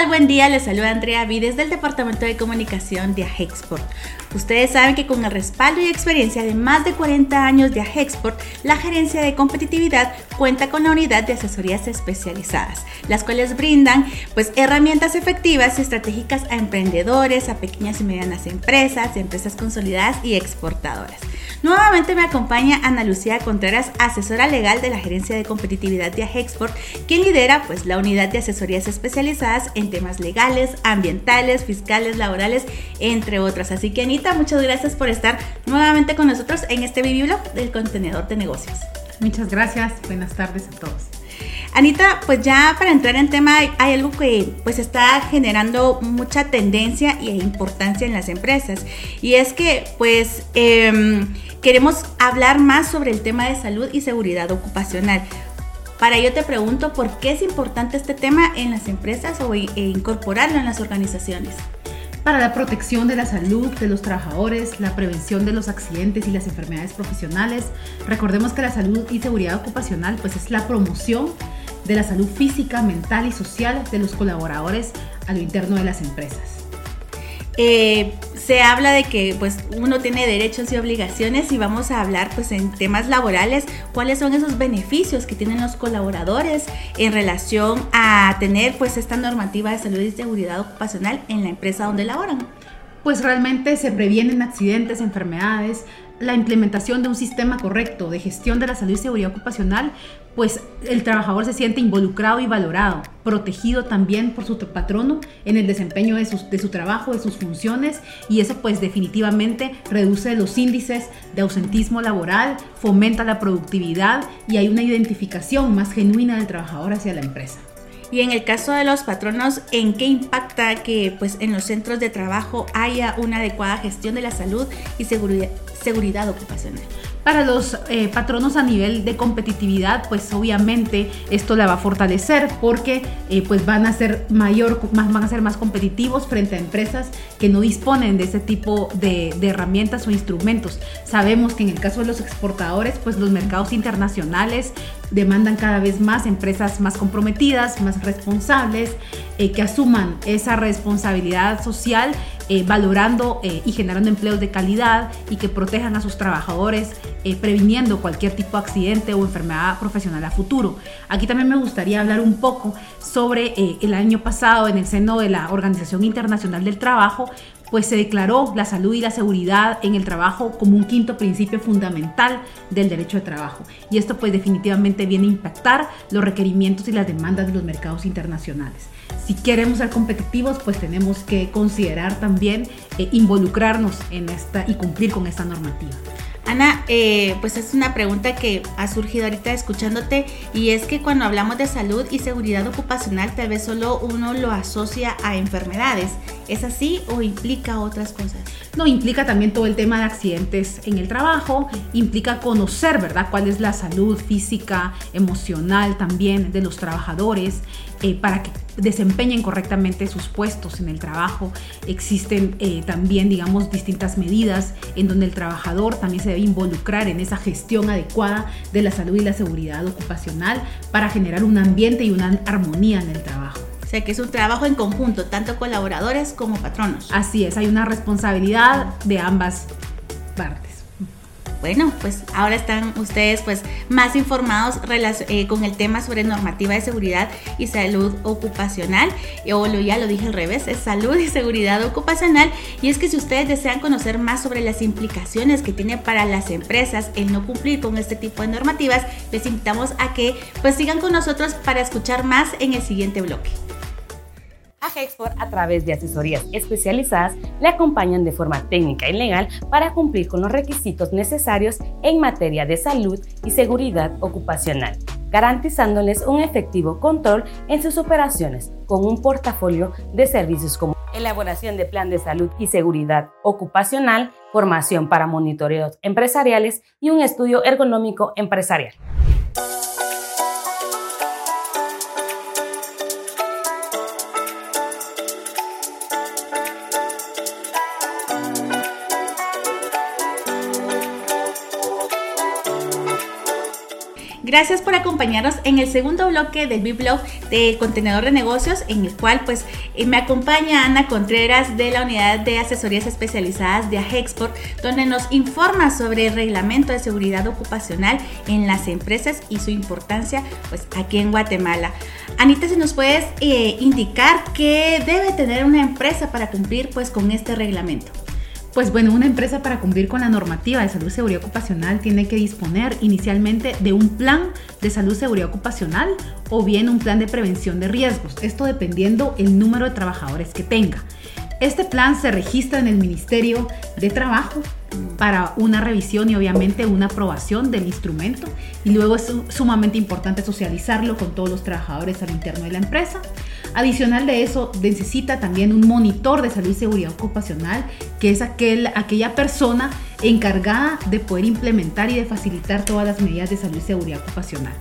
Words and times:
¿Qué 0.00 0.06
tal? 0.06 0.18
Buen 0.18 0.28
día, 0.28 0.48
les 0.48 0.62
saluda 0.62 0.92
Andrea 0.92 1.26
Vides 1.26 1.58
del 1.58 1.68
Departamento 1.68 2.24
de 2.24 2.34
Comunicación 2.34 3.14
de 3.14 3.24
Ajexport. 3.24 3.84
Ustedes 4.34 4.70
saben 4.70 4.94
que 4.94 5.06
con 5.06 5.24
el 5.24 5.30
respaldo 5.30 5.80
y 5.80 5.88
experiencia 5.88 6.42
de 6.42 6.54
más 6.54 6.84
de 6.84 6.92
40 6.92 7.44
años 7.44 7.72
de 7.72 7.80
Ajexport, 7.80 8.40
la 8.62 8.76
gerencia 8.76 9.22
de 9.22 9.34
competitividad 9.34 10.12
cuenta 10.38 10.70
con 10.70 10.84
la 10.84 10.92
unidad 10.92 11.24
de 11.24 11.32
asesorías 11.32 11.88
especializadas, 11.88 12.84
las 13.08 13.24
cuales 13.24 13.56
brindan 13.56 14.06
pues 14.34 14.52
herramientas 14.56 15.16
efectivas 15.16 15.78
y 15.78 15.82
estratégicas 15.82 16.44
a 16.50 16.56
emprendedores, 16.56 17.48
a 17.48 17.56
pequeñas 17.56 18.00
y 18.00 18.04
medianas 18.04 18.46
empresas, 18.46 19.16
empresas 19.16 19.56
consolidadas 19.56 20.24
y 20.24 20.34
exportadoras. 20.34 21.18
Nuevamente 21.62 22.14
me 22.14 22.22
acompaña 22.22 22.80
Ana 22.84 23.04
Lucía 23.04 23.38
Contreras, 23.38 23.90
asesora 23.98 24.46
legal 24.46 24.80
de 24.80 24.88
la 24.88 24.98
Gerencia 24.98 25.36
de 25.36 25.44
Competitividad 25.44 26.10
de 26.10 26.22
Ajexport, 26.22 26.74
quien 27.06 27.22
lidera 27.22 27.64
pues 27.66 27.84
la 27.84 27.98
unidad 27.98 28.30
de 28.30 28.38
asesorías 28.38 28.88
especializadas 28.88 29.70
en 29.74 29.90
temas 29.90 30.20
legales, 30.20 30.70
ambientales, 30.84 31.64
fiscales, 31.64 32.16
laborales, 32.16 32.64
entre 32.98 33.40
otras. 33.40 33.72
Así 33.72 33.90
que 33.90 34.02
Anita, 34.02 34.19
muchas 34.36 34.62
gracias 34.62 34.94
por 34.94 35.08
estar 35.08 35.38
nuevamente 35.66 36.14
con 36.14 36.26
nosotros 36.26 36.62
en 36.68 36.82
este 36.82 37.02
Blog 37.02 37.52
del 37.54 37.70
contenedor 37.70 38.28
de 38.28 38.36
negocios. 38.36 38.78
Muchas 39.20 39.48
gracias, 39.48 39.92
buenas 40.06 40.34
tardes 40.34 40.68
a 40.68 40.78
todos. 40.78 41.08
Anita, 41.72 42.20
pues 42.26 42.42
ya 42.42 42.74
para 42.78 42.90
entrar 42.90 43.16
en 43.16 43.30
tema 43.30 43.58
hay 43.58 43.94
algo 43.94 44.10
que 44.10 44.52
pues 44.64 44.78
está 44.78 45.20
generando 45.30 46.00
mucha 46.02 46.50
tendencia 46.50 47.18
y 47.20 47.30
importancia 47.30 48.06
en 48.06 48.12
las 48.12 48.28
empresas 48.28 48.84
y 49.22 49.34
es 49.34 49.52
que 49.52 49.84
pues 49.96 50.42
em, 50.54 51.32
queremos 51.62 52.04
hablar 52.18 52.58
más 52.58 52.88
sobre 52.88 53.10
el 53.10 53.22
tema 53.22 53.48
de 53.48 53.60
salud 53.60 53.88
y 53.92 54.00
seguridad 54.00 54.50
ocupacional. 54.50 55.22
Para 55.98 56.16
ello 56.16 56.32
te 56.32 56.42
pregunto 56.42 56.92
por 56.92 57.18
qué 57.18 57.32
es 57.32 57.42
importante 57.42 57.96
este 57.96 58.14
tema 58.14 58.52
en 58.56 58.70
las 58.70 58.88
empresas 58.88 59.40
o 59.40 59.54
e 59.54 59.68
incorporarlo 59.76 60.58
en 60.58 60.64
las 60.64 60.80
organizaciones 60.80 61.54
para 62.30 62.46
la 62.46 62.54
protección 62.54 63.08
de 63.08 63.16
la 63.16 63.26
salud 63.26 63.66
de 63.80 63.88
los 63.88 64.02
trabajadores, 64.02 64.78
la 64.78 64.94
prevención 64.94 65.44
de 65.44 65.52
los 65.52 65.66
accidentes 65.66 66.28
y 66.28 66.30
las 66.30 66.46
enfermedades 66.46 66.92
profesionales. 66.92 67.64
Recordemos 68.06 68.52
que 68.52 68.62
la 68.62 68.70
salud 68.70 69.04
y 69.10 69.20
seguridad 69.20 69.56
ocupacional 69.56 70.14
pues 70.14 70.36
es 70.36 70.48
la 70.48 70.68
promoción 70.68 71.32
de 71.86 71.96
la 71.96 72.04
salud 72.04 72.28
física, 72.28 72.82
mental 72.82 73.26
y 73.26 73.32
social 73.32 73.82
de 73.90 73.98
los 73.98 74.14
colaboradores 74.14 74.92
a 75.26 75.32
lo 75.32 75.40
interno 75.40 75.74
de 75.74 75.82
las 75.82 76.02
empresas. 76.02 76.59
Eh, 77.56 78.14
se 78.34 78.62
habla 78.62 78.92
de 78.92 79.04
que 79.04 79.36
pues 79.38 79.58
uno 79.76 80.00
tiene 80.00 80.26
derechos 80.26 80.72
y 80.72 80.76
obligaciones 80.76 81.52
y 81.52 81.58
vamos 81.58 81.90
a 81.90 82.00
hablar 82.00 82.30
pues 82.34 82.52
en 82.52 82.70
temas 82.70 83.08
laborales 83.08 83.64
cuáles 83.92 84.18
son 84.18 84.34
esos 84.34 84.56
beneficios 84.56 85.26
que 85.26 85.34
tienen 85.34 85.60
los 85.60 85.76
colaboradores 85.76 86.64
en 86.96 87.12
relación 87.12 87.86
a 87.92 88.36
tener 88.38 88.78
pues 88.78 88.96
esta 88.96 89.16
normativa 89.16 89.72
de 89.72 89.78
salud 89.78 90.00
y 90.00 90.10
seguridad 90.10 90.60
ocupacional 90.60 91.22
en 91.28 91.42
la 91.42 91.50
empresa 91.50 91.86
donde 91.86 92.04
laboran. 92.04 92.46
Pues 93.02 93.22
realmente 93.22 93.76
se 93.76 93.92
previenen 93.92 94.42
accidentes, 94.42 95.00
enfermedades, 95.00 95.84
la 96.20 96.34
implementación 96.34 97.02
de 97.02 97.08
un 97.08 97.16
sistema 97.16 97.56
correcto 97.58 98.10
de 98.10 98.20
gestión 98.20 98.60
de 98.60 98.66
la 98.66 98.74
salud 98.74 98.92
y 98.92 98.96
seguridad 98.96 99.30
ocupacional, 99.30 99.92
pues 100.36 100.60
el 100.86 101.02
trabajador 101.02 101.44
se 101.44 101.54
siente 101.54 101.80
involucrado 101.80 102.40
y 102.40 102.46
valorado, 102.46 103.02
protegido 103.24 103.86
también 103.86 104.32
por 104.32 104.44
su 104.44 104.58
patrono 104.58 105.20
en 105.44 105.56
el 105.56 105.66
desempeño 105.66 106.16
de, 106.16 106.24
de 106.24 106.58
su 106.58 106.68
trabajo, 106.68 107.12
de 107.12 107.18
sus 107.18 107.36
funciones, 107.36 108.00
y 108.28 108.40
eso 108.40 108.56
pues 108.62 108.80
definitivamente 108.80 109.72
reduce 109.90 110.36
los 110.36 110.56
índices 110.58 111.08
de 111.34 111.42
ausentismo 111.42 112.02
laboral, 112.02 112.58
fomenta 112.76 113.24
la 113.24 113.40
productividad 113.40 114.24
y 114.46 114.58
hay 114.58 114.68
una 114.68 114.82
identificación 114.82 115.74
más 115.74 115.92
genuina 115.92 116.36
del 116.36 116.46
trabajador 116.46 116.92
hacia 116.92 117.14
la 117.14 117.22
empresa. 117.22 117.58
Y 118.12 118.20
en 118.20 118.32
el 118.32 118.44
caso 118.44 118.72
de 118.72 118.84
los 118.84 119.02
patronos, 119.04 119.60
¿en 119.70 119.94
qué 119.94 120.06
impacta 120.06 120.74
que 120.82 121.14
pues, 121.16 121.36
en 121.40 121.52
los 121.52 121.64
centros 121.64 122.00
de 122.00 122.10
trabajo 122.10 122.66
haya 122.74 123.14
una 123.18 123.36
adecuada 123.36 123.78
gestión 123.78 124.16
de 124.16 124.20
la 124.20 124.32
salud 124.32 124.66
y 124.98 125.04
seguridad, 125.04 126.28
ocupacional? 126.28 126.82
Para 127.22 127.44
los 127.44 127.78
eh, 127.88 128.08
patronos 128.08 128.56
a 128.56 128.62
nivel 128.62 129.04
de 129.04 129.16
competitividad, 129.16 130.08
pues 130.08 130.32
obviamente 130.32 131.10
esto 131.30 131.54
la 131.54 131.66
va 131.66 131.74
a 131.74 131.76
fortalecer 131.76 132.48
porque 132.60 133.02
eh, 133.28 133.44
pues 133.46 133.66
van 133.66 133.86
a 133.86 133.92
ser 133.92 134.26
mayor, 134.30 134.80
más, 134.92 135.12
van 135.12 135.22
a 135.22 135.28
ser 135.28 135.42
más 135.42 135.56
competitivos 135.58 136.26
frente 136.26 136.56
a 136.56 136.58
empresas 136.58 137.10
que 137.38 137.48
no 137.50 137.60
disponen 137.60 138.16
de 138.16 138.24
ese 138.24 138.40
tipo 138.40 138.88
de, 138.94 139.34
herramientas 139.42 140.06
o 140.06 140.10
instrumentos. 140.10 140.80
Sabemos 141.04 141.54
que 141.54 141.62
en 141.62 141.68
el 141.68 141.78
caso 141.78 142.00
de 142.00 142.06
los 142.06 142.20
exportadores, 142.20 142.94
pues 143.04 143.18
los 143.18 143.30
mercados 143.30 143.72
internacionales 143.72 144.72
demandan 145.10 145.56
cada 145.56 145.80
vez 145.80 146.00
más 146.00 146.26
empresas 146.26 146.80
más 146.80 146.96
comprometidas, 146.96 147.80
más 147.80 148.02
responsables, 148.02 148.96
eh, 149.38 149.52
que 149.52 149.62
asuman 149.62 150.16
esa 150.26 150.56
responsabilidad 150.56 151.62
social, 151.64 152.12
eh, 152.48 152.64
valorando 152.66 153.40
eh, 153.42 153.62
y 153.64 153.72
generando 153.72 154.08
empleos 154.08 154.40
de 154.40 154.50
calidad 154.50 155.10
y 155.30 155.36
que 155.36 155.48
protejan 155.48 155.96
a 155.96 156.00
sus 156.00 156.18
trabajadores, 156.18 156.92
previniendo 157.40 158.00
cualquier 158.00 158.34
tipo 158.34 158.56
de 158.56 158.62
accidente 158.64 159.12
o 159.12 159.22
enfermedad 159.24 159.78
profesional 159.78 160.24
a 160.24 160.30
futuro. 160.30 160.78
Aquí 161.08 161.26
también 161.26 161.50
me 161.50 161.56
gustaría 161.56 162.00
hablar 162.00 162.20
un 162.20 162.40
poco 162.40 162.72
sobre 162.98 163.54
el 163.82 163.92
año 163.92 164.22
pasado 164.22 164.68
en 164.68 164.78
el 164.78 164.86
seno 164.86 165.18
de 165.18 165.28
la 165.28 165.50
Organización 165.50 166.02
Internacional 166.02 166.64
del 166.64 166.78
Trabajo, 166.78 167.30
pues 167.70 167.86
se 167.86 167.96
declaró 167.96 168.52
la 168.56 168.64
salud 168.64 168.94
y 168.94 169.00
la 169.00 169.10
seguridad 169.10 169.78
en 169.82 169.94
el 169.94 170.04
trabajo 170.04 170.58
como 170.58 170.76
un 170.76 170.84
quinto 170.84 171.16
principio 171.16 171.60
fundamental 171.60 172.40
del 172.70 172.88
derecho 172.88 173.18
de 173.18 173.22
trabajo. 173.22 173.64
Y 173.90 173.98
esto 173.98 174.16
pues 174.16 174.32
definitivamente 174.32 175.06
viene 175.06 175.26
a 175.26 175.30
impactar 175.30 175.88
los 176.10 176.24
requerimientos 176.24 176.88
y 176.88 176.92
las 176.92 177.06
demandas 177.06 177.46
de 177.46 177.52
los 177.54 177.62
mercados 177.62 178.04
internacionales. 178.04 178.88
Si 179.26 179.34
queremos 179.34 179.78
ser 179.78 179.90
competitivos, 179.90 180.58
pues 180.64 180.78
tenemos 180.78 181.18
que 181.18 181.50
considerar 181.50 182.18
también 182.20 182.68
eh, 182.98 183.08
involucrarnos 183.12 183.98
en 184.10 184.28
esta 184.28 184.64
y 184.66 184.74
cumplir 184.74 185.12
con 185.12 185.26
esta 185.26 185.44
normativa. 185.44 185.92
Ana, 186.46 186.84
eh, 186.88 187.36
pues 187.40 187.56
es 187.56 187.74
una 187.74 187.94
pregunta 187.94 188.34
que 188.34 188.62
ha 188.76 188.88
surgido 188.88 189.24
ahorita 189.24 189.52
escuchándote 189.52 190.26
y 190.54 190.70
es 190.70 190.84
que 190.84 191.00
cuando 191.00 191.24
hablamos 191.24 191.58
de 191.58 191.66
salud 191.66 192.06
y 192.10 192.18
seguridad 192.18 192.66
ocupacional 192.66 193.34
tal 193.34 193.48
vez 193.48 193.64
solo 193.64 193.98
uno 194.00 194.32
lo 194.32 194.50
asocia 194.50 195.16
a 195.22 195.36
enfermedades. 195.36 196.10
¿Es 196.48 196.64
así 196.64 197.02
o 197.08 197.22
implica 197.22 197.78
otras 197.78 198.12
cosas? 198.12 198.40
No, 198.76 198.86
implica 198.86 199.26
también 199.26 199.52
todo 199.52 199.66
el 199.66 199.76
tema 199.76 199.98
de 199.98 200.04
accidentes 200.04 200.80
en 200.84 200.98
el 200.98 201.06
trabajo, 201.06 201.68
implica 201.92 202.40
conocer, 202.40 203.00
¿verdad?, 203.00 203.28
cuál 203.30 203.48
es 203.48 203.60
la 203.60 203.72
salud 203.72 204.16
física, 204.18 204.94
emocional 205.12 205.96
también 205.98 206.50
de 206.50 206.62
los 206.62 206.76
trabajadores 206.76 207.60
eh, 208.02 208.14
para 208.14 208.42
que 208.42 208.50
desempeñen 208.76 209.42
correctamente 209.42 210.06
sus 210.06 210.28
puestos 210.28 210.80
en 210.80 210.88
el 210.88 210.98
trabajo. 210.98 211.52
Existen 211.86 212.56
eh, 212.58 212.82
también, 212.86 213.28
digamos, 213.28 213.70
distintas 213.70 214.16
medidas 214.18 214.74
en 214.96 215.08
donde 215.08 215.26
el 215.26 215.32
trabajador 215.32 215.96
también 215.96 216.22
se 216.22 216.30
debe 216.30 216.40
involucrar 216.40 217.08
en 217.08 217.20
esa 217.20 217.36
gestión 217.36 217.90
adecuada 217.90 218.50
de 218.72 218.82
la 218.82 218.90
salud 218.90 219.16
y 219.16 219.20
la 219.20 219.32
seguridad 219.32 219.86
ocupacional 219.86 220.62
para 220.92 221.08
generar 221.10 221.44
un 221.44 221.58
ambiente 221.58 222.04
y 222.04 222.10
una 222.10 222.40
armonía 222.46 223.00
en 223.00 223.10
el 223.10 223.22
trabajo. 223.22 223.60
O 223.82 223.86
sea 223.86 224.02
que 224.02 224.12
es 224.12 224.18
un 224.18 224.30
trabajo 224.30 224.66
en 224.66 224.76
conjunto, 224.76 225.26
tanto 225.26 225.56
colaboradores 225.56 226.32
como 226.32 226.56
patronos. 226.56 227.10
Así 227.12 227.44
es, 227.44 227.56
hay 227.56 227.66
una 227.66 227.84
responsabilidad 227.84 228.94
de 229.04 229.18
ambas 229.18 229.66
partes 230.36 230.69
bueno, 231.60 231.92
pues 232.00 232.22
ahora 232.34 232.56
están 232.56 232.98
ustedes 232.98 233.42
pues 233.42 233.62
más 233.88 234.16
informados 234.16 234.80
eh, 235.28 235.46
con 235.46 235.64
el 235.64 235.76
tema 235.76 236.00
sobre 236.00 236.24
normativa 236.24 236.74
de 236.74 236.80
seguridad 236.80 237.28
y 237.58 237.66
salud 237.66 238.14
ocupacional. 238.22 239.10
O 239.52 239.66
lo, 239.66 239.80
ya 239.80 239.98
lo 239.98 240.06
dije 240.06 240.26
al 240.26 240.32
revés, 240.32 240.68
es 240.68 240.78
salud 240.78 241.16
y 241.16 241.28
seguridad 241.28 241.84
ocupacional. 241.84 242.50
Y 242.82 242.88
es 242.88 242.98
que 242.98 243.08
si 243.08 243.16
ustedes 243.16 243.48
desean 243.48 243.80
conocer 243.80 244.18
más 244.18 244.42
sobre 244.42 244.60
las 244.60 244.82
implicaciones 244.82 245.62
que 245.62 245.72
tiene 245.72 245.98
para 245.98 246.24
las 246.24 246.50
empresas 246.50 247.10
el 247.14 247.32
no 247.32 247.46
cumplir 247.46 247.80
con 247.80 247.98
este 247.98 248.16
tipo 248.16 248.42
de 248.42 248.48
normativas, 248.48 249.06
les 249.32 249.46
invitamos 249.46 249.92
a 249.98 250.14
que 250.14 250.34
pues 250.62 250.74
sigan 250.74 251.00
con 251.00 251.12
nosotros 251.12 251.54
para 251.54 251.80
escuchar 251.80 252.24
más 252.24 252.50
en 252.58 252.74
el 252.74 252.82
siguiente 252.82 253.20
bloque. 253.20 253.50
Export 254.96 255.34
a 255.38 255.48
través 255.50 255.84
de 255.86 255.92
asesorías 255.92 256.44
especializadas 256.52 257.36
le 257.60 257.68
acompañan 257.68 258.24
de 258.24 258.32
forma 258.32 258.68
técnica 258.68 259.08
y 259.08 259.12
legal 259.12 259.48
para 259.70 259.94
cumplir 259.94 260.28
con 260.28 260.40
los 260.40 260.50
requisitos 260.50 261.12
necesarios 261.12 261.78
en 262.02 262.18
materia 262.18 262.66
de 262.66 262.76
salud 262.76 263.18
y 263.44 263.50
seguridad 263.50 264.12
ocupacional, 264.20 264.98
garantizándoles 265.30 266.26
un 266.26 266.40
efectivo 266.40 266.98
control 266.98 267.44
en 267.68 267.82
sus 267.82 267.98
operaciones 267.98 268.72
con 268.86 269.04
un 269.06 269.22
portafolio 269.22 269.92
de 270.12 270.26
servicios 270.26 270.76
como 270.76 270.96
elaboración 271.14 271.76
de 271.76 271.84
plan 271.84 272.10
de 272.10 272.18
salud 272.18 272.50
y 272.58 272.66
seguridad 272.66 273.30
ocupacional, 273.42 274.32
formación 274.52 275.08
para 275.08 275.26
monitoreos 275.26 275.98
empresariales 276.02 276.82
y 277.00 277.10
un 277.10 277.20
estudio 277.20 277.64
ergonómico 277.64 278.32
empresarial. 278.36 278.94
Gracias 294.50 294.82
por 294.82 294.96
acompañarnos 294.96 295.54
en 295.62 295.78
el 295.78 295.86
segundo 295.86 296.26
bloque 296.26 296.66
del 296.66 296.80
B-Blog 296.80 297.20
de 297.50 297.76
Contenedor 297.78 298.24
de 298.24 298.32
Negocios, 298.32 298.82
en 298.88 299.04
el 299.04 299.16
cual 299.16 299.42
pues 299.44 299.64
eh, 299.94 300.06
me 300.06 300.16
acompaña 300.16 300.84
Ana 300.84 301.06
Contreras 301.06 301.76
de 301.76 301.92
la 301.92 302.02
Unidad 302.02 302.40
de 302.40 302.58
Asesorías 302.58 303.06
Especializadas 303.06 303.92
de 303.92 303.98
Agexport, 303.98 304.52
donde 304.82 305.06
nos 305.06 305.30
informa 305.30 305.96
sobre 305.96 306.26
el 306.26 306.34
reglamento 306.34 306.92
de 306.92 306.98
seguridad 306.98 307.46
ocupacional 307.46 308.18
en 308.48 308.66
las 308.66 308.88
empresas 308.88 309.40
y 309.50 309.60
su 309.60 309.70
importancia 309.70 310.42
pues 310.68 310.88
aquí 310.96 311.18
en 311.18 311.30
Guatemala. 311.30 311.92
Anita, 312.36 312.68
si 312.68 312.74
nos 312.74 312.92
puedes 312.92 313.26
eh, 313.40 313.76
indicar 313.78 314.42
qué 314.52 315.00
debe 315.06 315.30
tener 315.30 315.64
una 315.64 315.80
empresa 315.80 316.32
para 316.32 316.50
cumplir 316.50 316.90
pues 316.90 317.10
con 317.10 317.30
este 317.30 317.54
reglamento. 317.54 318.10
Pues 318.72 318.92
bueno, 318.92 319.12
una 319.12 319.26
empresa 319.26 319.62
para 319.62 319.80
cumplir 319.80 320.06
con 320.06 320.20
la 320.20 320.28
normativa 320.28 320.80
de 320.80 320.88
salud 320.88 321.08
y 321.08 321.10
seguridad 321.10 321.42
ocupacional 321.42 321.98
tiene 321.98 322.28
que 322.28 322.36
disponer 322.36 322.96
inicialmente 323.00 323.74
de 323.80 323.92
un 323.92 324.10
plan 324.10 324.50
de 324.80 324.90
salud 324.90 325.12
y 325.12 325.16
seguridad 325.16 325.48
ocupacional 325.48 326.10
o 326.50 326.62
bien 326.62 326.88
un 326.88 327.00
plan 327.00 327.18
de 327.18 327.26
prevención 327.26 327.80
de 327.80 327.88
riesgos, 327.88 328.36
esto 328.42 328.64
dependiendo 328.64 329.34
el 329.38 329.58
número 329.58 329.86
de 329.86 329.90
trabajadores 329.90 330.50
que 330.54 330.62
tenga. 330.62 331.02
Este 331.60 331.84
plan 331.84 332.20
se 332.20 332.30
registra 332.30 332.78
en 332.78 332.86
el 332.86 332.96
Ministerio 332.96 333.66
de 333.96 334.08
Trabajo 334.08 334.62
para 335.18 335.52
una 335.56 335.80
revisión 335.80 336.30
y 336.30 336.36
obviamente 336.36 336.86
una 336.86 337.06
aprobación 337.06 337.70
del 337.70 337.86
instrumento 337.86 338.46
y 338.84 338.90
luego 338.90 339.16
es 339.16 339.32
sumamente 339.48 339.98
importante 339.98 340.42
socializarlo 340.42 341.16
con 341.16 341.34
todos 341.34 341.50
los 341.50 341.64
trabajadores 341.64 342.22
al 342.22 342.30
interno 342.30 342.64
de 342.64 342.70
la 342.70 342.78
empresa. 342.78 343.20
Adicional 343.74 344.26
de 344.26 344.42
eso, 344.42 344.72
necesita 344.82 345.38
también 345.38 345.72
un 345.72 345.86
monitor 345.86 346.42
de 346.42 346.50
salud 346.50 346.70
y 346.70 346.74
seguridad 346.74 347.12
ocupacional, 347.12 347.84
que 348.18 348.30
es 348.30 348.42
aquel, 348.42 348.88
aquella 348.88 349.34
persona 349.34 349.90
encargada 350.22 350.98
de 351.08 351.20
poder 351.20 351.44
implementar 351.44 352.10
y 352.10 352.16
de 352.16 352.24
facilitar 352.24 352.84
todas 352.84 353.06
las 353.06 353.20
medidas 353.20 353.50
de 353.50 353.56
salud 353.56 353.76
y 353.76 353.80
seguridad 353.80 354.20
ocupacional. 354.20 354.72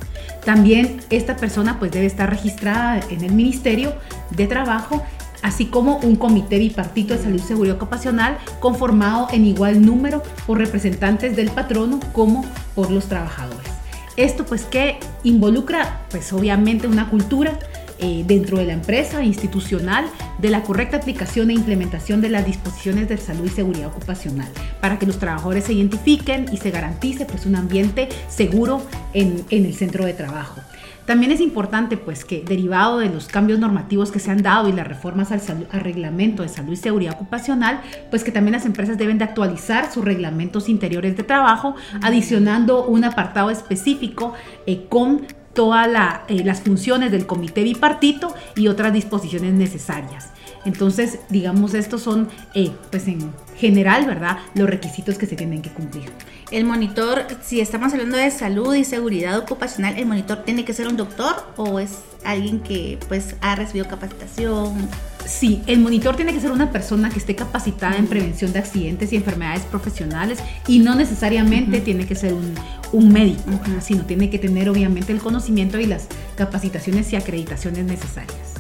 También 0.44 1.01
esta 1.09 1.36
persona 1.36 1.77
pues 1.80 1.91
debe 1.91 2.06
estar 2.06 2.30
registrada 2.30 3.00
en 3.09 3.24
el 3.24 3.31
Ministerio 3.31 3.94
de 4.31 4.47
Trabajo 4.47 5.03
así 5.41 5.65
como 5.65 5.97
un 5.97 6.15
comité 6.15 6.57
bipartito 6.57 7.13
de 7.13 7.21
salud 7.21 7.39
y 7.39 7.47
seguridad 7.47 7.75
ocupacional 7.77 8.38
conformado 8.59 9.27
en 9.31 9.45
igual 9.45 9.86
número 9.86 10.21
por 10.45 10.57
representantes 10.57 11.36
del 11.36 11.50
patrono 11.50 12.00
como 12.13 12.45
por 12.75 12.91
los 12.91 13.06
trabajadores. 13.06 13.71
Esto 14.18 14.45
pues 14.45 14.65
que 14.65 15.00
involucra 15.24 16.01
pues 16.09 16.33
obviamente 16.33 16.88
una 16.88 17.09
cultura 17.09 17.57
eh, 18.00 18.24
dentro 18.25 18.57
de 18.57 18.66
la 18.66 18.74
empresa 18.74 19.24
institucional 19.24 20.06
de 20.38 20.50
la 20.50 20.63
correcta 20.63 20.98
aplicación 20.98 21.50
e 21.50 21.54
implementación 21.54 22.22
de 22.22 22.30
las 22.30 22.46
disposiciones 22.46 23.10
de 23.10 23.18
salud 23.18 23.46
y 23.46 23.50
seguridad 23.50 23.88
ocupacional 23.88 24.48
para 24.81 24.98
que 25.00 25.06
los 25.06 25.19
trabajadores 25.19 25.66
se 25.66 25.74
identifiquen 25.74 26.46
y 26.51 26.57
se 26.57 26.72
garantice 26.72 27.25
pues 27.25 27.46
un 27.46 27.56
ambiente 27.56 28.10
seguro 28.28 28.81
en, 29.13 29.44
en 29.50 29.66
el 29.66 29.74
centro 29.74 30.06
de 30.06 30.13
trabajo. 30.13 30.62
También 31.10 31.31
es 31.31 31.42
importante 31.42 31.98
pues 31.98 32.24
que 32.24 32.44
derivado 32.44 33.00
de 33.00 33.10
los 33.10 33.25
cambios 33.25 33.57
normativos 33.57 34.12
que 34.12 34.19
se 34.19 34.30
han 34.30 34.44
dado 34.44 34.69
y 34.69 34.74
las 34.74 34.88
reformas 34.88 35.31
al, 35.31 35.42
reglamento 35.72 36.44
de 36.44 36.50
salud 36.50 36.74
y 36.74 36.75
seguridad 36.75 37.16
ocupacional, 37.16 37.81
pues 38.12 38.24
que 38.24 38.31
también 38.31 38.51
las 38.51 38.68
empresas 38.68 38.96
deben 38.96 39.18
de 39.18 39.24
actualizar 39.24 39.92
sus 39.92 40.06
reglamentos 40.06 40.69
interiores 40.69 41.18
de 41.18 41.24
trabajo, 41.24 41.74
adicionando 42.04 42.86
un 42.86 43.06
apartado 43.06 43.50
específico 43.50 44.36
eh, 44.68 44.86
con 44.88 45.25
todas 45.54 45.88
eh, 46.28 46.44
las 46.44 46.62
funciones 46.62 47.12
del 47.12 47.25
comité 47.25 47.63
bipartito 47.63 48.34
y 48.56 48.68
otras 48.68 48.94
disposiciones 48.94 49.54
necesarias. 49.54 50.30
Entonces, 50.66 51.19
digamos, 51.30 51.74
estos 51.74 52.01
son, 52.01 52.30
eh, 52.54 52.72
pues 52.92 53.07
en 53.07 53.31
general, 53.56 54.06
¿verdad?, 54.06 54.40
los 54.56 54.69
requisitos 54.69 55.18
que 55.18 55.25
se 55.25 55.36
tienen 55.36 55.62
que 55.62 55.69
cumplir. 55.69 56.12
El 56.51 56.66
monitor, 56.66 57.25
si 57.42 57.62
estamos 57.62 57.94
hablando 57.94 58.18
de 58.18 58.30
salud 58.31 58.74
y 58.74 58.84
seguridad 58.84 59.38
ocupacional, 59.38 59.98
¿el 59.98 60.06
monitor 60.06 60.44
tiene 60.44 60.66
que 60.66 60.74
ser 60.74 60.88
un 60.88 60.98
doctor 60.98 61.36
o 61.57 61.80
es 61.80 62.00
alguien 62.25 62.60
que 62.60 62.98
pues 63.07 63.36
ha 63.42 63.56
recibido 63.56 63.88
capacitación? 63.88 64.90
Sí, 65.25 65.62
el 65.68 65.80
monitor 65.80 66.16
tiene 66.16 66.33
que 66.33 66.39
ser 66.39 66.51
una 66.51 66.71
persona 66.71 67.10
que 67.10 67.19
esté 67.19 67.36
capacitada 67.36 67.98
en 67.98 68.07
prevención 68.07 68.51
de 68.51 68.60
accidentes 68.60 69.13
y 69.13 69.16
enfermedades 69.16 69.62
profesionales 69.63 70.39
y 70.68 70.80
no 70.80 70.95
necesariamente 70.95 71.81
tiene 71.81 72.06
que 72.06 72.16
ser 72.16 72.33
un, 72.33 73.13
médico, 73.13 73.44
sino 73.81 74.06
tiene 74.06 74.30
que 74.30 74.39
tener 74.39 74.69
obviamente 74.69 75.12
el 75.13 75.19
conocimiento 75.19 75.80
y 75.80 75.86
las 75.86 76.07
capacitaciones 76.36 77.13
y 77.13 77.16
acreditaciones 77.16 77.86
necesarias. 77.86 78.56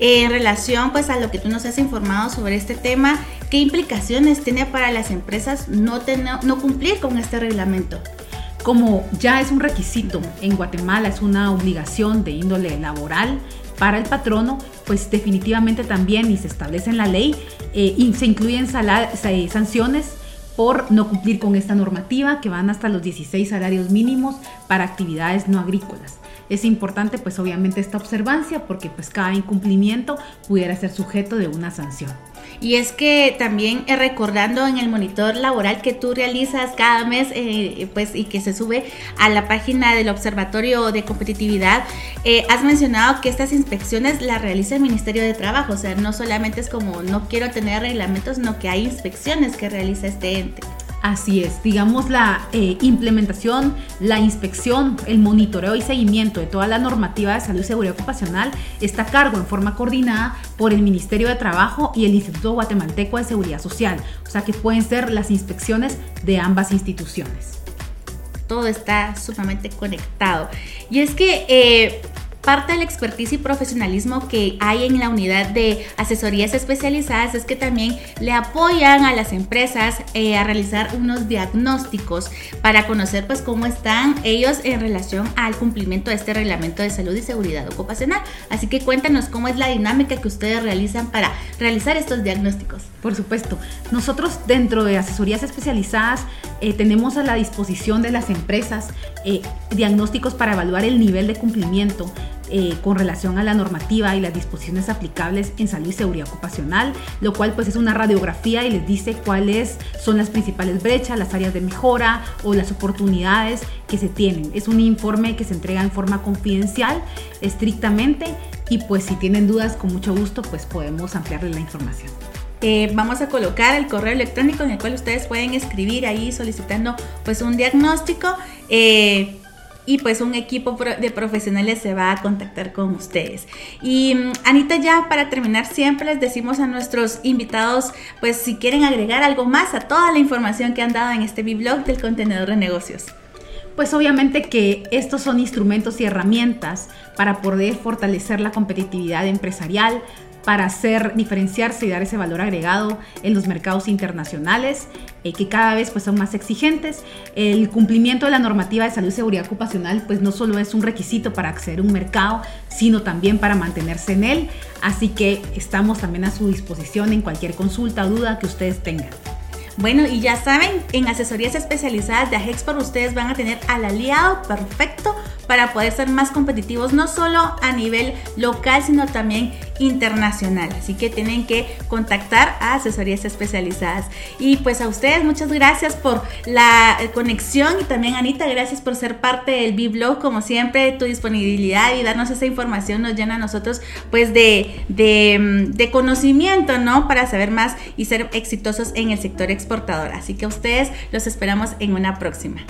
En 0.00 0.30
relación 0.30 0.92
pues 0.92 1.10
a 1.10 1.18
lo 1.18 1.30
que 1.30 1.38
tú 1.38 1.48
nos 1.48 1.64
has 1.64 1.78
informado 1.78 2.30
sobre 2.30 2.56
este 2.56 2.74
tema, 2.74 3.18
¿qué 3.50 3.58
implicaciones 3.58 4.42
tiene 4.42 4.66
para 4.66 4.90
las 4.90 5.10
empresas 5.10 5.68
no, 5.68 6.00
no 6.42 6.58
cumplir 6.60 6.98
con 6.98 7.18
este 7.18 7.38
reglamento? 7.38 8.00
Como 8.62 9.08
ya 9.18 9.40
es 9.40 9.50
un 9.50 9.60
requisito 9.60 10.20
en 10.40 10.56
Guatemala, 10.56 11.08
es 11.08 11.22
una 11.22 11.52
obligación 11.52 12.24
de 12.24 12.32
índole 12.32 12.78
laboral 12.78 13.40
para 13.78 13.98
el 13.98 14.04
patrono, 14.04 14.58
pues 14.88 15.10
definitivamente 15.10 15.84
también 15.84 16.30
y 16.32 16.38
se 16.38 16.48
establece 16.48 16.90
en 16.90 16.96
la 16.96 17.06
ley 17.06 17.36
eh, 17.74 17.94
y 17.96 18.12
se 18.14 18.26
incluyen 18.26 18.66
sanciones 18.66 20.14
por 20.56 20.90
no 20.90 21.08
cumplir 21.08 21.38
con 21.38 21.54
esta 21.54 21.76
normativa 21.76 22.40
que 22.40 22.48
van 22.48 22.70
hasta 22.70 22.88
los 22.88 23.02
16 23.02 23.50
salarios 23.50 23.90
mínimos 23.90 24.36
para 24.66 24.82
actividades 24.84 25.46
no 25.46 25.60
agrícolas. 25.60 26.18
Es 26.48 26.64
importante 26.64 27.18
pues 27.18 27.38
obviamente 27.38 27.80
esta 27.80 27.98
observancia 27.98 28.66
porque 28.66 28.88
pues 28.88 29.10
cada 29.10 29.34
incumplimiento 29.34 30.16
pudiera 30.48 30.74
ser 30.74 30.90
sujeto 30.90 31.36
de 31.36 31.48
una 31.48 31.70
sanción. 31.70 32.10
Y 32.60 32.74
es 32.74 32.92
que 32.92 33.36
también 33.38 33.84
eh, 33.86 33.96
recordando 33.96 34.66
en 34.66 34.78
el 34.78 34.88
monitor 34.88 35.36
laboral 35.36 35.80
que 35.80 35.92
tú 35.92 36.12
realizas 36.12 36.72
cada 36.76 37.04
mes, 37.04 37.28
eh, 37.32 37.88
pues 37.94 38.14
y 38.14 38.24
que 38.24 38.40
se 38.40 38.52
sube 38.52 38.84
a 39.18 39.28
la 39.28 39.46
página 39.46 39.94
del 39.94 40.08
Observatorio 40.08 40.90
de 40.90 41.04
Competitividad, 41.04 41.84
eh, 42.24 42.44
has 42.48 42.64
mencionado 42.64 43.20
que 43.20 43.28
estas 43.28 43.52
inspecciones 43.52 44.22
las 44.22 44.42
realiza 44.42 44.74
el 44.74 44.82
Ministerio 44.82 45.22
de 45.22 45.34
Trabajo, 45.34 45.74
o 45.74 45.76
sea, 45.76 45.94
no 45.94 46.12
solamente 46.12 46.60
es 46.60 46.68
como 46.68 47.02
no 47.02 47.28
quiero 47.28 47.50
tener 47.50 47.82
reglamentos, 47.82 48.36
sino 48.36 48.58
que 48.58 48.68
hay 48.68 48.84
inspecciones 48.84 49.56
que 49.56 49.68
realiza 49.68 50.08
este 50.08 50.38
ente. 50.38 50.62
Así 51.02 51.44
es, 51.44 51.62
digamos 51.62 52.10
la 52.10 52.48
eh, 52.52 52.76
implementación, 52.80 53.74
la 54.00 54.18
inspección, 54.18 54.96
el 55.06 55.18
monitoreo 55.18 55.76
y 55.76 55.82
seguimiento 55.82 56.40
de 56.40 56.46
toda 56.46 56.66
la 56.66 56.78
normativa 56.78 57.34
de 57.34 57.40
salud 57.40 57.60
y 57.60 57.64
seguridad 57.64 57.94
ocupacional 57.94 58.50
está 58.80 59.02
a 59.02 59.06
cargo 59.06 59.36
en 59.38 59.46
forma 59.46 59.76
coordinada 59.76 60.36
por 60.56 60.72
el 60.72 60.82
Ministerio 60.82 61.28
de 61.28 61.36
Trabajo 61.36 61.92
y 61.94 62.04
el 62.04 62.14
Instituto 62.14 62.52
Guatemalteco 62.52 63.16
de 63.16 63.24
Seguridad 63.24 63.60
Social, 63.60 63.98
o 64.26 64.30
sea 64.30 64.42
que 64.42 64.52
pueden 64.52 64.82
ser 64.82 65.12
las 65.12 65.30
inspecciones 65.30 65.98
de 66.24 66.40
ambas 66.40 66.72
instituciones. 66.72 67.60
Todo 68.48 68.66
está 68.66 69.14
sumamente 69.14 69.70
conectado. 69.70 70.48
Y 70.90 71.00
es 71.00 71.14
que 71.14 71.44
eh, 71.48 72.02
Parte 72.48 72.72
del 72.72 72.80
expertise 72.80 73.34
y 73.34 73.36
profesionalismo 73.36 74.26
que 74.26 74.56
hay 74.60 74.86
en 74.86 74.98
la 74.98 75.10
unidad 75.10 75.48
de 75.50 75.86
asesorías 75.98 76.54
especializadas 76.54 77.34
es 77.34 77.44
que 77.44 77.56
también 77.56 77.98
le 78.20 78.32
apoyan 78.32 79.04
a 79.04 79.14
las 79.14 79.34
empresas 79.34 79.96
eh, 80.14 80.34
a 80.34 80.44
realizar 80.44 80.96
unos 80.96 81.28
diagnósticos 81.28 82.30
para 82.62 82.86
conocer 82.86 83.26
pues 83.26 83.42
cómo 83.42 83.66
están 83.66 84.14
ellos 84.24 84.60
en 84.64 84.80
relación 84.80 85.28
al 85.36 85.56
cumplimiento 85.56 86.08
de 86.08 86.16
este 86.16 86.32
reglamento 86.32 86.82
de 86.82 86.88
salud 86.88 87.14
y 87.14 87.20
seguridad 87.20 87.68
ocupacional. 87.70 88.22
Así 88.48 88.66
que 88.66 88.80
cuéntanos 88.80 89.26
cómo 89.26 89.48
es 89.48 89.58
la 89.58 89.68
dinámica 89.68 90.16
que 90.16 90.28
ustedes 90.28 90.62
realizan 90.62 91.10
para 91.10 91.30
realizar 91.60 91.98
estos 91.98 92.24
diagnósticos. 92.24 92.84
Por 93.02 93.14
supuesto, 93.14 93.58
nosotros 93.90 94.38
dentro 94.46 94.84
de 94.84 94.96
asesorías 94.96 95.42
especializadas 95.42 96.22
eh, 96.62 96.72
tenemos 96.72 97.18
a 97.18 97.24
la 97.24 97.34
disposición 97.34 98.00
de 98.00 98.10
las 98.10 98.30
empresas 98.30 98.88
eh, 99.26 99.42
diagnósticos 99.70 100.32
para 100.32 100.54
evaluar 100.54 100.86
el 100.86 100.98
nivel 100.98 101.26
de 101.26 101.34
cumplimiento 101.34 102.10
eh, 102.50 102.76
con 102.82 102.96
relación 102.96 103.38
a 103.38 103.44
la 103.44 103.54
normativa 103.54 104.14
y 104.16 104.20
las 104.20 104.34
disposiciones 104.34 104.88
aplicables 104.88 105.52
en 105.58 105.68
salud 105.68 105.88
y 105.88 105.92
seguridad 105.92 106.28
ocupacional, 106.28 106.92
lo 107.20 107.32
cual 107.32 107.52
pues 107.54 107.68
es 107.68 107.76
una 107.76 107.94
radiografía 107.94 108.64
y 108.64 108.70
les 108.70 108.86
dice 108.86 109.14
cuáles 109.14 109.76
son 110.00 110.16
las 110.16 110.30
principales 110.30 110.82
brechas, 110.82 111.18
las 111.18 111.34
áreas 111.34 111.54
de 111.54 111.60
mejora 111.60 112.24
o 112.44 112.54
las 112.54 112.70
oportunidades 112.70 113.62
que 113.86 113.98
se 113.98 114.08
tienen. 114.08 114.50
Es 114.54 114.68
un 114.68 114.80
informe 114.80 115.36
que 115.36 115.44
se 115.44 115.54
entrega 115.54 115.82
en 115.82 115.90
forma 115.90 116.22
confidencial, 116.22 117.02
estrictamente, 117.40 118.26
y 118.70 118.78
pues 118.78 119.04
si 119.04 119.14
tienen 119.16 119.46
dudas, 119.46 119.76
con 119.76 119.92
mucho 119.92 120.14
gusto, 120.14 120.42
pues 120.42 120.66
podemos 120.66 121.16
ampliarles 121.16 121.54
la 121.54 121.60
información. 121.60 122.10
Eh, 122.60 122.90
vamos 122.94 123.20
a 123.20 123.28
colocar 123.28 123.76
el 123.76 123.86
correo 123.86 124.12
electrónico 124.12 124.64
en 124.64 124.72
el 124.72 124.78
cual 124.78 124.94
ustedes 124.94 125.26
pueden 125.26 125.54
escribir 125.54 126.06
ahí 126.06 126.32
solicitando 126.32 126.96
pues 127.24 127.40
un 127.40 127.56
diagnóstico. 127.56 128.36
Eh, 128.68 129.36
y 129.88 129.96
pues 129.96 130.20
un 130.20 130.34
equipo 130.34 130.76
de 131.00 131.10
profesionales 131.10 131.78
se 131.78 131.94
va 131.94 132.12
a 132.12 132.20
contactar 132.20 132.74
con 132.74 132.94
ustedes. 132.94 133.48
Y 133.80 134.14
mm, 134.14 134.32
Anita, 134.44 134.76
ya 134.76 135.06
para 135.08 135.30
terminar, 135.30 135.64
siempre 135.64 136.04
les 136.04 136.20
decimos 136.20 136.60
a 136.60 136.66
nuestros 136.66 137.20
invitados, 137.22 137.94
pues 138.20 138.36
si 138.36 138.56
quieren 138.56 138.84
agregar 138.84 139.22
algo 139.22 139.46
más 139.46 139.72
a 139.72 139.80
toda 139.80 140.12
la 140.12 140.18
información 140.18 140.74
que 140.74 140.82
han 140.82 140.92
dado 140.92 141.12
en 141.12 141.22
este 141.22 141.42
blog 141.42 141.86
del 141.86 142.02
contenedor 142.02 142.50
de 142.50 142.56
negocios. 142.56 143.06
Pues 143.76 143.94
obviamente 143.94 144.42
que 144.42 144.82
estos 144.90 145.22
son 145.22 145.40
instrumentos 145.40 146.02
y 146.02 146.04
herramientas 146.04 146.90
para 147.16 147.40
poder 147.40 147.74
fortalecer 147.74 148.40
la 148.40 148.50
competitividad 148.50 149.26
empresarial, 149.26 150.02
para 150.44 150.66
hacer 150.66 151.14
diferenciarse 151.14 151.86
y 151.86 151.88
dar 151.88 152.02
ese 152.02 152.18
valor 152.18 152.42
agregado 152.42 152.98
en 153.22 153.32
los 153.32 153.46
mercados 153.46 153.88
internacionales 153.88 154.88
eh, 155.24 155.32
que 155.32 155.48
cada 155.48 155.74
vez 155.74 155.90
pues, 155.90 156.04
son 156.04 156.16
más 156.16 156.34
exigentes. 156.34 157.02
El 157.34 157.68
cumplimiento 157.70 158.26
de 158.26 158.32
la 158.32 158.38
normativa 158.38 158.84
de 158.84 158.90
salud 158.90 159.08
y 159.08 159.12
seguridad 159.12 159.46
ocupacional 159.46 160.02
pues 160.06 160.20
no 160.20 160.32
solo 160.32 160.58
es 160.58 160.74
un 160.74 160.82
requisito 160.82 161.32
para 161.32 161.48
acceder 161.48 161.80
a 161.80 161.82
un 161.82 161.92
mercado, 161.92 162.42
sino 162.68 163.02
también 163.02 163.38
para 163.38 163.54
mantenerse 163.54 164.12
en 164.12 164.24
él. 164.24 164.48
Así 164.82 165.08
que 165.08 165.42
estamos 165.56 165.98
también 165.98 166.24
a 166.24 166.30
su 166.30 166.48
disposición 166.48 167.12
en 167.12 167.22
cualquier 167.22 167.54
consulta 167.54 168.06
o 168.06 168.10
duda 168.10 168.38
que 168.38 168.46
ustedes 168.46 168.82
tengan. 168.82 169.10
Bueno, 169.78 170.08
y 170.08 170.20
ya 170.20 170.34
saben, 170.34 170.82
en 170.92 171.06
asesorías 171.06 171.54
especializadas 171.54 172.30
de 172.30 172.36
Agexport 172.36 172.80
ustedes 172.80 173.14
van 173.14 173.30
a 173.30 173.34
tener 173.34 173.60
al 173.68 173.84
aliado 173.84 174.42
perfecto 174.42 175.14
para 175.48 175.72
poder 175.72 175.92
ser 175.92 176.08
más 176.08 176.30
competitivos, 176.30 176.92
no 176.92 177.08
solo 177.08 177.56
a 177.60 177.72
nivel 177.72 178.12
local, 178.36 178.82
sino 178.84 179.06
también 179.06 179.52
internacional. 179.80 180.68
Así 180.78 180.94
que 180.94 181.10
tienen 181.10 181.46
que 181.46 181.66
contactar 181.88 182.56
a 182.60 182.74
asesorías 182.74 183.24
especializadas. 183.24 184.06
Y 184.38 184.58
pues 184.58 184.80
a 184.80 184.88
ustedes, 184.88 185.24
muchas 185.24 185.50
gracias 185.50 185.96
por 185.96 186.22
la 186.46 186.98
conexión 187.14 187.74
y 187.80 187.84
también 187.84 188.14
Anita, 188.14 188.46
gracias 188.46 188.80
por 188.80 188.94
ser 188.94 189.20
parte 189.20 189.52
del 189.52 189.72
B-Blog. 189.72 190.20
Como 190.20 190.42
siempre, 190.42 190.92
tu 190.92 191.06
disponibilidad 191.06 191.96
y 191.96 192.02
darnos 192.02 192.30
esa 192.30 192.46
información 192.46 193.02
nos 193.02 193.14
llena 193.14 193.36
a 193.36 193.38
nosotros 193.38 193.80
pues 194.10 194.34
de, 194.34 194.84
de, 194.88 195.66
de 195.68 195.90
conocimiento, 195.90 196.78
¿no? 196.78 197.08
Para 197.08 197.26
saber 197.26 197.50
más 197.50 197.76
y 197.96 198.04
ser 198.04 198.28
exitosos 198.32 198.92
en 198.94 199.10
el 199.10 199.18
sector 199.18 199.50
exportador. 199.50 200.12
Así 200.12 200.34
que 200.34 200.44
a 200.44 200.48
ustedes 200.48 200.90
los 201.10 201.26
esperamos 201.26 201.70
en 201.80 201.94
una 201.94 202.18
próxima. 202.18 202.60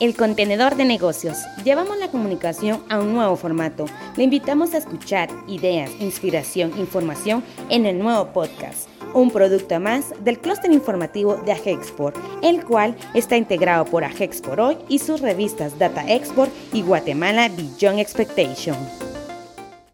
El 0.00 0.16
contenedor 0.16 0.74
de 0.74 0.84
negocios. 0.84 1.38
Llevamos 1.62 1.96
la 1.98 2.08
comunicación 2.08 2.82
a 2.88 2.98
un 2.98 3.14
nuevo 3.14 3.36
formato. 3.36 3.86
Le 4.16 4.24
invitamos 4.24 4.74
a 4.74 4.78
escuchar 4.78 5.28
ideas, 5.46 5.90
inspiración, 6.00 6.72
información 6.78 7.44
en 7.70 7.86
el 7.86 8.00
nuevo 8.00 8.26
podcast. 8.32 8.88
Un 9.14 9.30
producto 9.30 9.78
más 9.78 10.12
del 10.24 10.40
clúster 10.40 10.72
informativo 10.72 11.36
de 11.36 11.52
Agexport, 11.52 12.16
el 12.42 12.64
cual 12.64 12.96
está 13.14 13.36
integrado 13.36 13.84
por 13.84 14.02
Agexport 14.02 14.58
Hoy 14.58 14.78
y 14.88 14.98
sus 14.98 15.20
revistas 15.20 15.78
Data 15.78 16.04
Export 16.12 16.50
y 16.72 16.82
Guatemala 16.82 17.48
Beyond 17.48 18.00
Expectation. 18.00 18.76